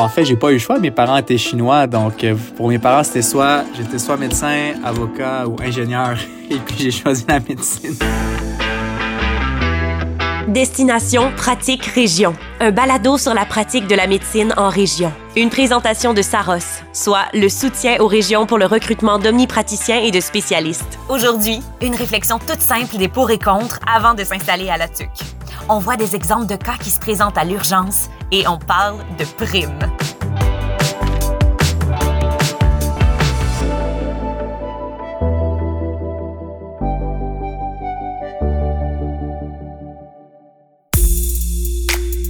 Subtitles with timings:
[0.00, 0.78] en fait, j'ai pas eu le choix.
[0.78, 5.46] Mes parents étaient chinois, donc euh, pour mes parents, c'était soit j'étais soit médecin, avocat
[5.46, 6.16] ou ingénieur.
[6.50, 7.96] Et puis j'ai choisi la médecine.
[10.48, 15.10] Destination Pratique Région, un balado sur la pratique de la médecine en région.
[15.34, 20.20] Une présentation de Saros, soit le soutien aux régions pour le recrutement d'omnipraticiens et de
[20.20, 20.98] spécialistes.
[21.08, 25.08] Aujourd'hui, une réflexion toute simple des pour et contre avant de s'installer à la TUC.
[25.68, 29.24] On voit des exemples de cas qui se présentent à l'urgence et on parle de
[29.24, 29.78] primes.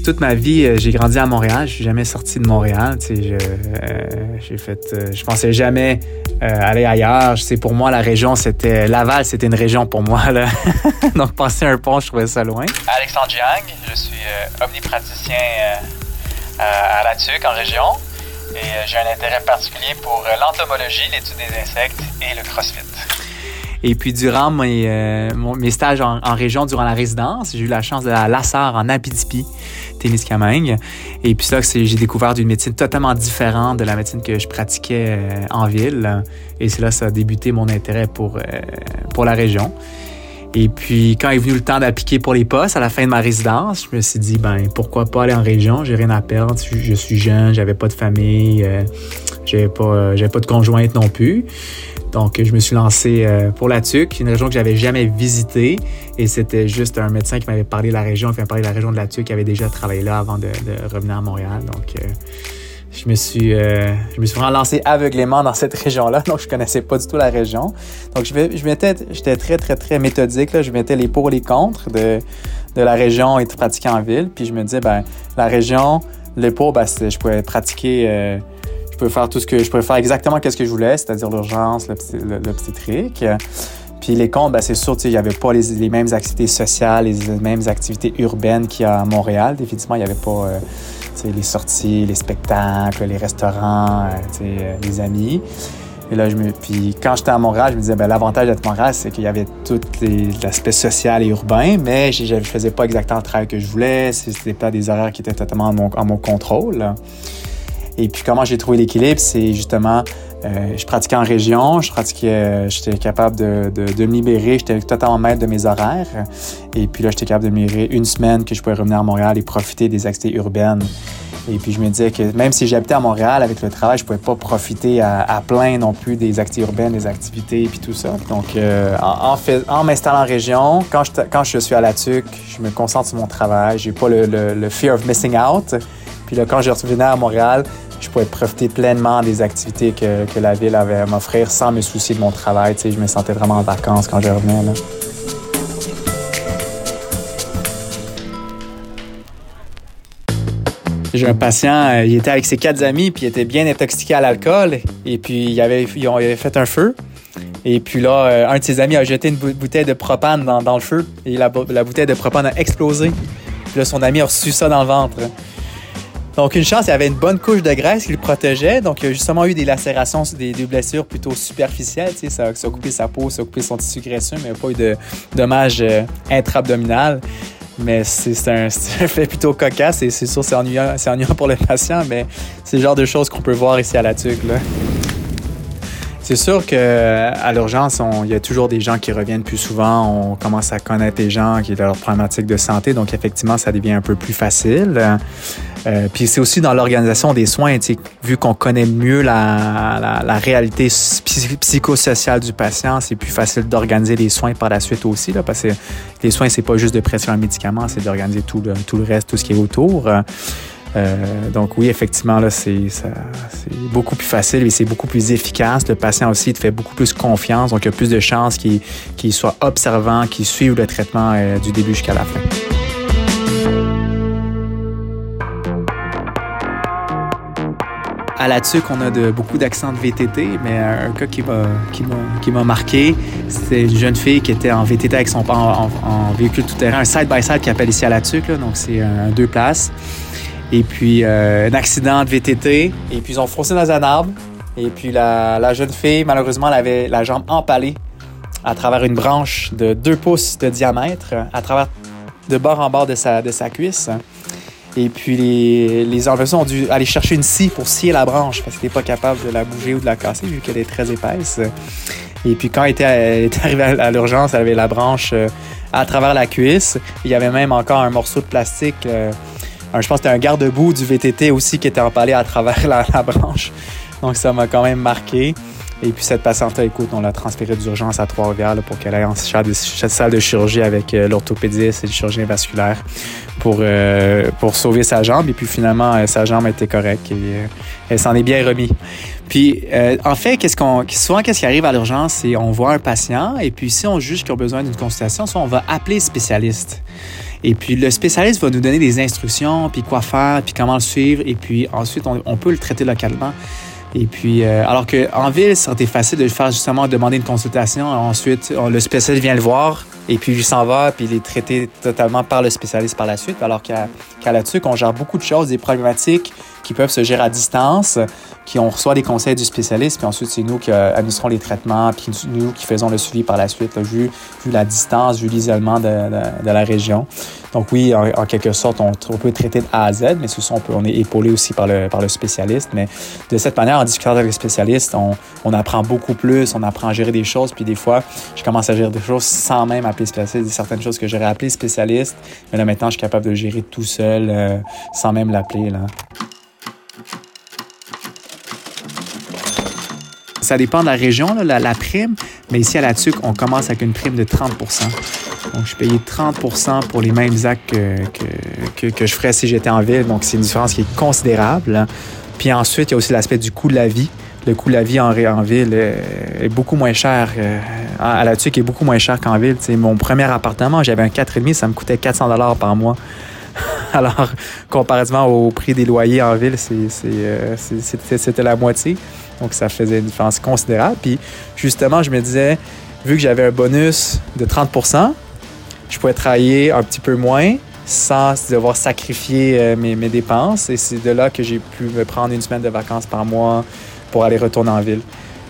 [0.02, 1.66] Toute ma vie, euh, j'ai grandi à Montréal.
[1.66, 2.98] Je suis jamais sorti de Montréal.
[3.00, 6.00] Je, euh, fait, euh, je pensais jamais
[6.40, 7.34] aller ailleurs.
[7.60, 10.30] Pour moi, la région, c'était Laval, c'était une région pour moi.
[10.32, 10.46] Là.
[11.14, 12.66] Donc, passer un pont, je trouvais ça loin.
[12.88, 14.18] Alexandre Jiang, je suis
[14.60, 15.36] omnipraticien
[16.58, 17.84] à la TUC en région.
[18.54, 22.80] Et j'ai un intérêt particulier pour l'entomologie, l'étude des insectes et le CrossFit.
[23.84, 28.04] Et puis, durant mes, euh, stages en, région, durant la résidence, j'ai eu la chance
[28.04, 29.44] d'aller à Lassar, en Abitibi,
[29.98, 30.76] Témiscamingue.
[31.24, 35.18] Et puis, là, j'ai découvert une médecine totalement différente de la médecine que je pratiquais
[35.18, 36.22] euh, en ville.
[36.60, 38.40] Et c'est là ça a débuté mon intérêt pour, euh,
[39.14, 39.72] pour la région.
[40.54, 43.08] Et puis, quand est venu le temps d'appliquer pour les postes à la fin de
[43.08, 45.82] ma résidence, je me suis dit, ben, pourquoi pas aller en région?
[45.82, 46.54] J'ai rien à perdre.
[46.62, 48.62] Je suis jeune, j'avais pas de famille,
[49.44, 51.44] j'avais pas, j'avais pas de conjointe non plus.
[52.12, 55.78] Donc, je me suis lancé euh, pour la TUC, une région que j'avais jamais visitée.
[56.18, 58.68] Et c'était juste un médecin qui m'avait parlé de la région, qui m'avait parlé de
[58.68, 60.48] la région de la TUC, qui avait déjà travaillé là avant de,
[60.92, 61.62] revenir à Montréal.
[61.64, 62.06] Donc, euh,
[62.90, 66.20] je me suis, euh, je me suis vraiment lancé aveuglément dans cette région-là.
[66.20, 67.72] Donc, je connaissais pas du tout la région.
[68.14, 70.52] Donc, je, je mettais, j'étais très, très, très méthodique.
[70.52, 70.60] Là.
[70.60, 72.18] Je mettais les pour et les contre de,
[72.76, 74.28] de la région et de pratiquer en ville.
[74.28, 75.02] Puis, je me disais, ben,
[75.38, 76.00] la région,
[76.36, 78.38] les pour, ben, je pouvais pratiquer
[79.08, 83.24] faire tout ce que je pouvais faire exactement ce que je voulais, c'est-à-dire l'urgence, l'obstétrique.
[84.02, 87.38] Puis les comptes, ben, c'est sûr, il n'y avait pas les, mêmes activités sociales, les,
[87.40, 89.54] mêmes activités urbaines qu'il y a à Montréal.
[89.54, 90.58] Définitivement, il n'y avait pas euh,
[91.24, 95.40] les sorties, les spectacles, les restaurants, euh, euh, les amis.
[96.10, 96.50] Et là, je me...
[96.50, 99.22] Puis quand j'étais à Montréal, je me disais, ben, l'avantage d'être à Montréal, c'est qu'il
[99.22, 99.80] y avait tout
[100.42, 104.10] l'aspect social et urbain, mais je ne faisais pas exactement le travail que je voulais.
[104.10, 106.92] C'était pas des horaires qui étaient totalement à mon contrôle.
[107.98, 110.02] Et puis comment j'ai trouvé l'équilibre, c'est justement,
[110.44, 114.58] euh, je pratiquais en région, je pratiquais, euh, j'étais capable de, de, de, me libérer,
[114.58, 116.06] j'étais totalement maître de mes horaires.
[116.74, 119.02] Et puis là, j'étais capable de me libérer une semaine que je pouvais revenir à
[119.02, 120.82] Montréal et profiter des activités urbaines.
[121.50, 124.04] Et puis je me disais que même si j'habitais à Montréal avec le travail, je
[124.04, 127.92] pouvais pas profiter à, plein non plus des activités urbaines, des activités et puis tout
[127.92, 128.16] ça.
[128.28, 132.62] Donc euh, en, m'installant en région, quand je, quand je suis à la TUC, je
[132.62, 135.74] me concentre sur mon travail, j'ai pas le, le fear of missing out.
[136.32, 137.62] Puis là, quand je revenais à Montréal,
[138.00, 141.82] je pouvais profiter pleinement des activités que, que la ville avait à m'offrir sans me
[141.82, 142.74] soucier de mon travail.
[142.74, 144.62] Tu sais, je me sentais vraiment en vacances quand je revenais.
[144.62, 144.72] Là.
[151.12, 154.14] J'ai un patient, euh, il était avec ses quatre amis, puis il était bien intoxiqué
[154.14, 154.78] à l'alcool.
[155.04, 156.96] Et puis, il avait, fait un feu.
[157.66, 160.62] Et puis là, euh, un de ses amis a jeté une bouteille de propane dans,
[160.62, 161.06] dans le feu.
[161.26, 163.12] Et la, la, bouteille de propane a explosé.
[163.66, 165.18] Puis là, son ami a reçu ça dans le ventre.
[166.36, 168.80] Donc, une chance, il y avait une bonne couche de graisse qui le protégeait.
[168.80, 172.14] Donc, il a justement eu des lacérations, des, des blessures plutôt superficielles.
[172.18, 174.58] Tu ça, a coupé sa peau, ça a coupé son tissu graisseux, mais il n'y
[174.58, 174.96] a pas eu de
[175.34, 177.20] dommages euh, intra-abdominal.
[177.78, 181.56] Mais c'est un, un, fait plutôt cocasse et c'est sûr, c'est ennuyant, ennuyant pour le
[181.56, 182.26] patient, mais
[182.64, 184.42] c'est le genre de choses qu'on peut voir ici à la TUC.
[184.44, 184.54] Là.
[186.24, 190.30] C'est sûr qu'à l'urgence, il y a toujours des gens qui reviennent plus souvent.
[190.30, 192.94] On commence à connaître les gens qui ont leurs problématiques de santé.
[192.94, 195.18] Donc, effectivement, ça devient un peu plus facile.
[195.86, 197.76] Euh, puis c'est aussi dans l'organisation des soins,
[198.22, 204.14] vu qu'on connaît mieux la, la, la réalité psychosociale du patient, c'est plus facile d'organiser
[204.14, 205.68] les soins par la suite aussi, parce que
[206.22, 209.36] les soins, c'est pas juste de pression un médicament, c'est d'organiser tout le reste, tout
[209.36, 210.08] ce qui est autour.
[210.94, 212.88] Euh, donc oui, effectivement, là, c'est,
[213.92, 215.86] beaucoup plus facile et c'est beaucoup plus efficace.
[215.88, 218.58] Le patient aussi te fait beaucoup plus confiance, donc il y a plus de chances
[218.58, 222.40] qu'il, soit observant, qu'il suive le traitement euh, du début jusqu'à la fin.
[228.38, 233.14] À la TUC, on a beaucoup d'accents de VTT, mais un cas qui m'a, marqué,
[233.48, 237.04] c'est une jeune fille qui était en VTT avec son père en, véhicule tout-terrain, un
[237.04, 239.92] side-by-side qui appelle ici à la TUC, donc c'est un deux places.
[240.72, 242.92] Et puis, euh, un accident de VTT.
[243.12, 244.32] Et puis, ils ont foncé dans un arbre.
[244.76, 247.94] Et puis, la, jeune fille, malheureusement, elle avait la jambe empalée
[248.64, 251.88] à travers une branche de 2 pouces de diamètre, à travers
[252.48, 254.08] de bord en bord de sa, cuisse.
[254.96, 258.76] Et puis les, les ont dû aller chercher une scie pour scier la branche parce
[258.76, 261.10] qu'ils n'étaient pas capable de la bouger ou de la casser vu qu'elle est très
[261.10, 261.60] épaisse.
[262.44, 263.04] Et puis quand elle était,
[263.62, 265.48] arrivée à l'urgence, elle avait la branche euh,
[265.94, 266.98] à travers la cuisse.
[267.24, 269.06] Il y avait même encore un morceau de plastique.
[269.06, 269.32] Euh,
[270.00, 273.22] je pense que c'était un garde-boue du VTT aussi qui était empalé à travers la,
[273.22, 273.72] branche.
[274.22, 275.54] Donc ça m'a quand même marqué.
[276.04, 279.36] Et puis cette patiente-là, écoute, on l'a transférée d'urgence à Trois-Rivières pour qu'elle aille en
[279.36, 283.04] salle de chirurgie avec euh, l'orthopédiste et le chirurgien vasculaire
[283.60, 285.48] pour, euh, pour sauver sa jambe.
[285.48, 287.68] Et puis finalement, euh, sa jambe était correcte et
[288.08, 288.90] elle s'en est bien remis.
[289.48, 289.84] Puis
[290.24, 290.58] en fait,
[291.10, 294.18] souvent, qu'est-ce qui arrive à l'urgence, c'est on voit un patient et puis si on
[294.18, 297.02] juge qu'il a besoin d'une consultation, soit on va appeler le spécialiste.
[297.64, 301.00] Et puis le spécialiste va nous donner des instructions, puis quoi faire, puis comment le
[301.00, 301.42] suivre.
[301.46, 303.52] Et puis ensuite, on, peut le traiter localement.
[304.14, 308.06] Et puis, euh, alors qu'en ville, été facile de faire justement demander une consultation.
[308.06, 311.88] Ensuite, le spécialiste vient le voir et puis il s'en va, puis il est traité
[312.02, 313.62] totalement par le spécialiste par la suite.
[313.62, 314.08] Alors qu'à
[314.40, 318.18] qu là-dessus, on gère beaucoup de choses, des problématiques qui peuvent se gérer à distance,
[318.64, 321.58] qui on reçoit des conseils du spécialiste, puis ensuite c'est nous qui euh, administrons les
[321.58, 324.30] traitements, puis nous qui faisons le suivi par la suite, vu,
[324.70, 326.08] la distance, vu l'isolement de,
[326.64, 327.26] la région.
[327.72, 330.80] Donc oui, en, quelque sorte, on, peut traiter de A à Z, mais ce on,
[330.90, 332.90] on est épaulé aussi par le, spécialiste.
[332.92, 333.08] Mais
[333.50, 337.12] de cette manière, en discutant avec le spécialiste, on, apprend beaucoup plus, on apprend à
[337.12, 338.22] gérer des choses, puis des fois,
[338.54, 341.70] je commence à gérer des choses sans même appeler spécialiste, certaines choses que j'aurais appelé
[341.70, 342.36] spécialiste,
[342.70, 344.78] mais là maintenant, je suis capable de gérer tout seul, euh,
[345.14, 345.90] sans même l'appeler.
[345.90, 346.00] là.
[350.62, 352.36] Ça dépend de la région, la, prime,
[352.70, 355.02] mais ici à la TUC, on commence avec une prime de 30%
[355.74, 360.00] Donc, je payais 30% pour les mêmes actes que, que, je ferais si j'étais en
[360.00, 360.24] ville.
[360.24, 362.06] Donc, c'est une différence qui est considérable.
[362.58, 364.30] Puis ensuite, il y a aussi l'aspect du coût de la vie.
[364.64, 367.48] Le coût de la vie en, en ville est, beaucoup moins cher.
[367.58, 367.80] Euh,
[368.20, 369.76] à la TUC est beaucoup moins cher qu'en ville.
[369.98, 373.16] mon premier appartement, j'avais un 4,5, ça me coûtait 400 par mois.
[374.12, 374.50] Alors,
[374.88, 376.76] comparativement au prix des loyers en ville,
[377.24, 379.16] euh, c'était la moitié.
[379.62, 381.16] Donc, ça faisait une différence considérable.
[381.22, 381.38] Puis,
[381.76, 382.76] justement, je me disais,
[383.24, 385.32] vu que j'avais un bonus de 30%
[386.12, 390.90] je pouvais travailler un petit peu moins sans devoir sacrifier euh, mes, dépenses.
[390.90, 393.82] Et c'est de là que j'ai pu me prendre une semaine de vacances par mois
[394.30, 395.22] pour aller retourner en ville.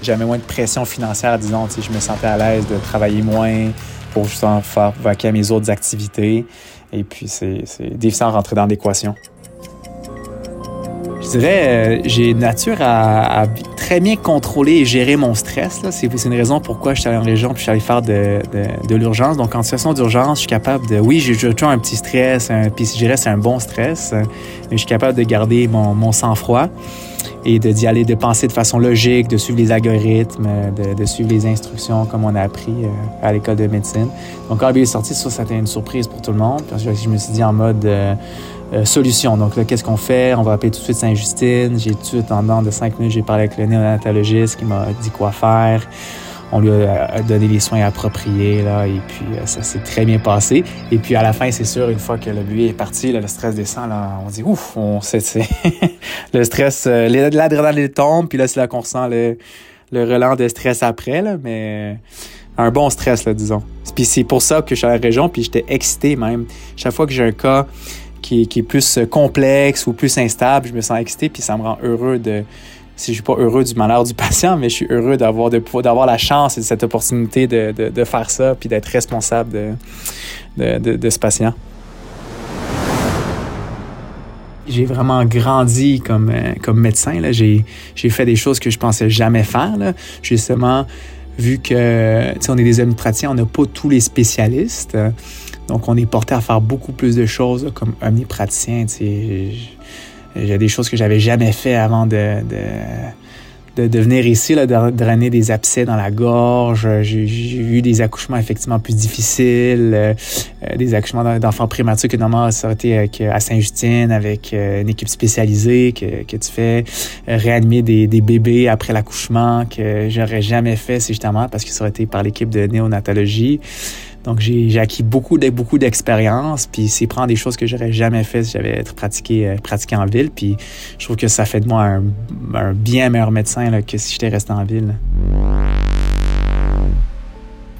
[0.02, 1.68] J'avais moins de pression financière, disons.
[1.68, 3.70] Je me sentais à l'aise de travailler moins
[4.12, 6.44] pour justement faire vaquer à mes autres activités.
[6.92, 7.62] Et puis, c'est
[7.96, 9.14] difficile de rentrer dans l'équation.
[11.20, 13.46] Je dirais, euh, j'ai nature à,
[13.92, 15.82] très bien contrôler et gérer mon stress.
[15.90, 18.40] C'est une raison pourquoi je suis allé en région puis je suis allé faire de,
[18.94, 19.36] l'urgence.
[19.36, 20.98] Donc, en situation d'urgence, je suis capable de...
[20.98, 24.24] Oui, j'ai toujours un petit stress, puis je dirais c'est un bon stress, mais
[24.70, 26.68] je suis capable de garder mon, sang-froid
[27.44, 30.48] et d'y aller, de penser de façon logique, de suivre les algorithmes,
[30.96, 32.88] de, suivre les instructions comme on a appris euh,
[33.22, 34.08] à l'école de médecine.
[34.48, 36.62] Donc quand il est sorti, ça, a été une surprise pour tout le monde.
[36.78, 38.14] Je me suis dit en mode euh,
[38.72, 39.36] euh, solution.
[39.36, 40.34] Donc là, qu'est-ce qu'on fait?
[40.34, 41.78] On va appeler tout de suite Saint-Justine.
[41.78, 44.64] J'ai tout de suite, en dedans de cinq minutes, j'ai parlé avec le néonatologiste qui
[44.64, 45.86] m'a dit quoi faire
[46.52, 50.18] on lui a donné les soins appropriés, là, et puis euh, ça s'est très bien
[50.18, 50.64] passé.
[50.90, 53.26] Et puis à la fin, c'est sûr, une fois que le bébé est parti, le
[53.26, 55.20] stress descend, là, on dit ouf, on sait,
[56.34, 59.38] le stress, euh, l'adrénaline tombe, puis là, c'est là qu'on ressent le,
[59.92, 61.96] le relent de stress après, là, mais
[62.58, 63.62] un bon stress, là, disons.
[63.94, 66.44] Puis c'est pour ça que je suis à la région, puis j'étais excité même.
[66.76, 67.66] Chaque fois que j'ai un cas
[68.22, 71.78] qui, est plus complexe ou plus instable, je me sens excité, puis ça me rend
[71.82, 72.44] heureux de
[72.96, 76.06] si je suis pas heureux du malheur du patient, mais je suis heureux d'avoir d'avoir
[76.06, 79.76] la chance et cette opportunité de, de, faire ça puis d'être responsable
[80.56, 81.54] de, de, ce patient.
[84.68, 87.20] J'ai vraiment grandi comme, euh, comme médecin.
[87.32, 87.64] J'ai
[88.10, 89.76] fait des choses que je pensais jamais faire.
[89.76, 89.92] Là.
[90.22, 90.86] Justement,
[91.38, 94.96] vu que on est des amis praticiens, on n'a pas tous les spécialistes.
[95.68, 98.86] Donc, on est porté à faire beaucoup plus de choses comme omnipraticien.
[100.34, 102.40] J'ai des choses que j'avais jamais fait avant de,
[103.76, 106.88] de, de, venir ici, là, de drainer des abcès dans la gorge.
[107.02, 110.14] J'ai eu des accouchements effectivement plus difficiles, euh,
[110.64, 114.88] euh, des accouchements d'enfants prématurés que normalement ça aurait été à Saint-Justine avec euh, une
[114.88, 116.84] équipe spécialisée que, que tu fais,
[117.26, 121.84] réanimer des, des bébés après l'accouchement que j'aurais jamais fait, c'est justement parce que ça
[121.84, 123.60] aurait été par l'équipe de néonatologie.
[124.24, 128.44] Donc, j'ai acquis beaucoup beaucoup d'expérience, puis c'est prendre des choses que j'aurais jamais fait
[128.44, 130.30] si j'avais été pratiqué, euh, pratiqué en ville.
[130.30, 130.56] Puis
[130.98, 131.98] je trouve que ça fait de moi
[132.54, 134.94] un, bien meilleur médecin que si j'étais resté en ville.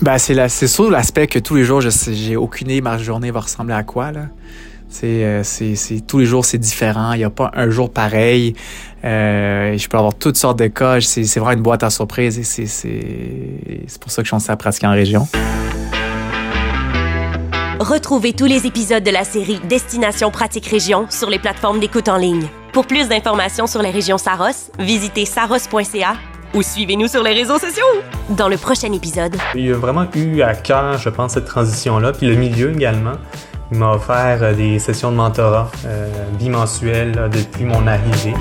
[0.01, 3.75] Ben, c'est sûr l'aspect que tous les jours, j'ai aucune idée ma journée va ressembler
[3.75, 4.11] à quoi.
[4.11, 4.23] Là.
[5.05, 7.13] Euh, c'est, tous les jours, c'est différent.
[7.13, 8.55] Il n'y a pas un jour pareil.
[9.05, 11.01] Euh, je peux avoir toutes sortes de cas.
[11.01, 14.87] C'est, vraiment une boîte à surprise et c'est, pour ça que je suis à pratiquer
[14.87, 15.27] en région.
[17.83, 22.17] Retrouvez tous les épisodes de la série Destination Pratique Région sur les plateformes d'écoute en
[22.17, 22.47] ligne.
[22.73, 26.15] Pour plus d'informations sur les régions Saros, visitez saros.ca
[26.55, 27.85] ou suivez-nous sur les réseaux sociaux.
[28.31, 32.29] Dans le prochain épisode, Il a vraiment eu à cœur, je pense, cette transition-là, puis
[32.29, 33.15] le milieu également.
[33.73, 36.09] Il m'a offert euh, des sessions de mentorat euh,
[36.39, 38.35] bimensuelles depuis mon arrivée.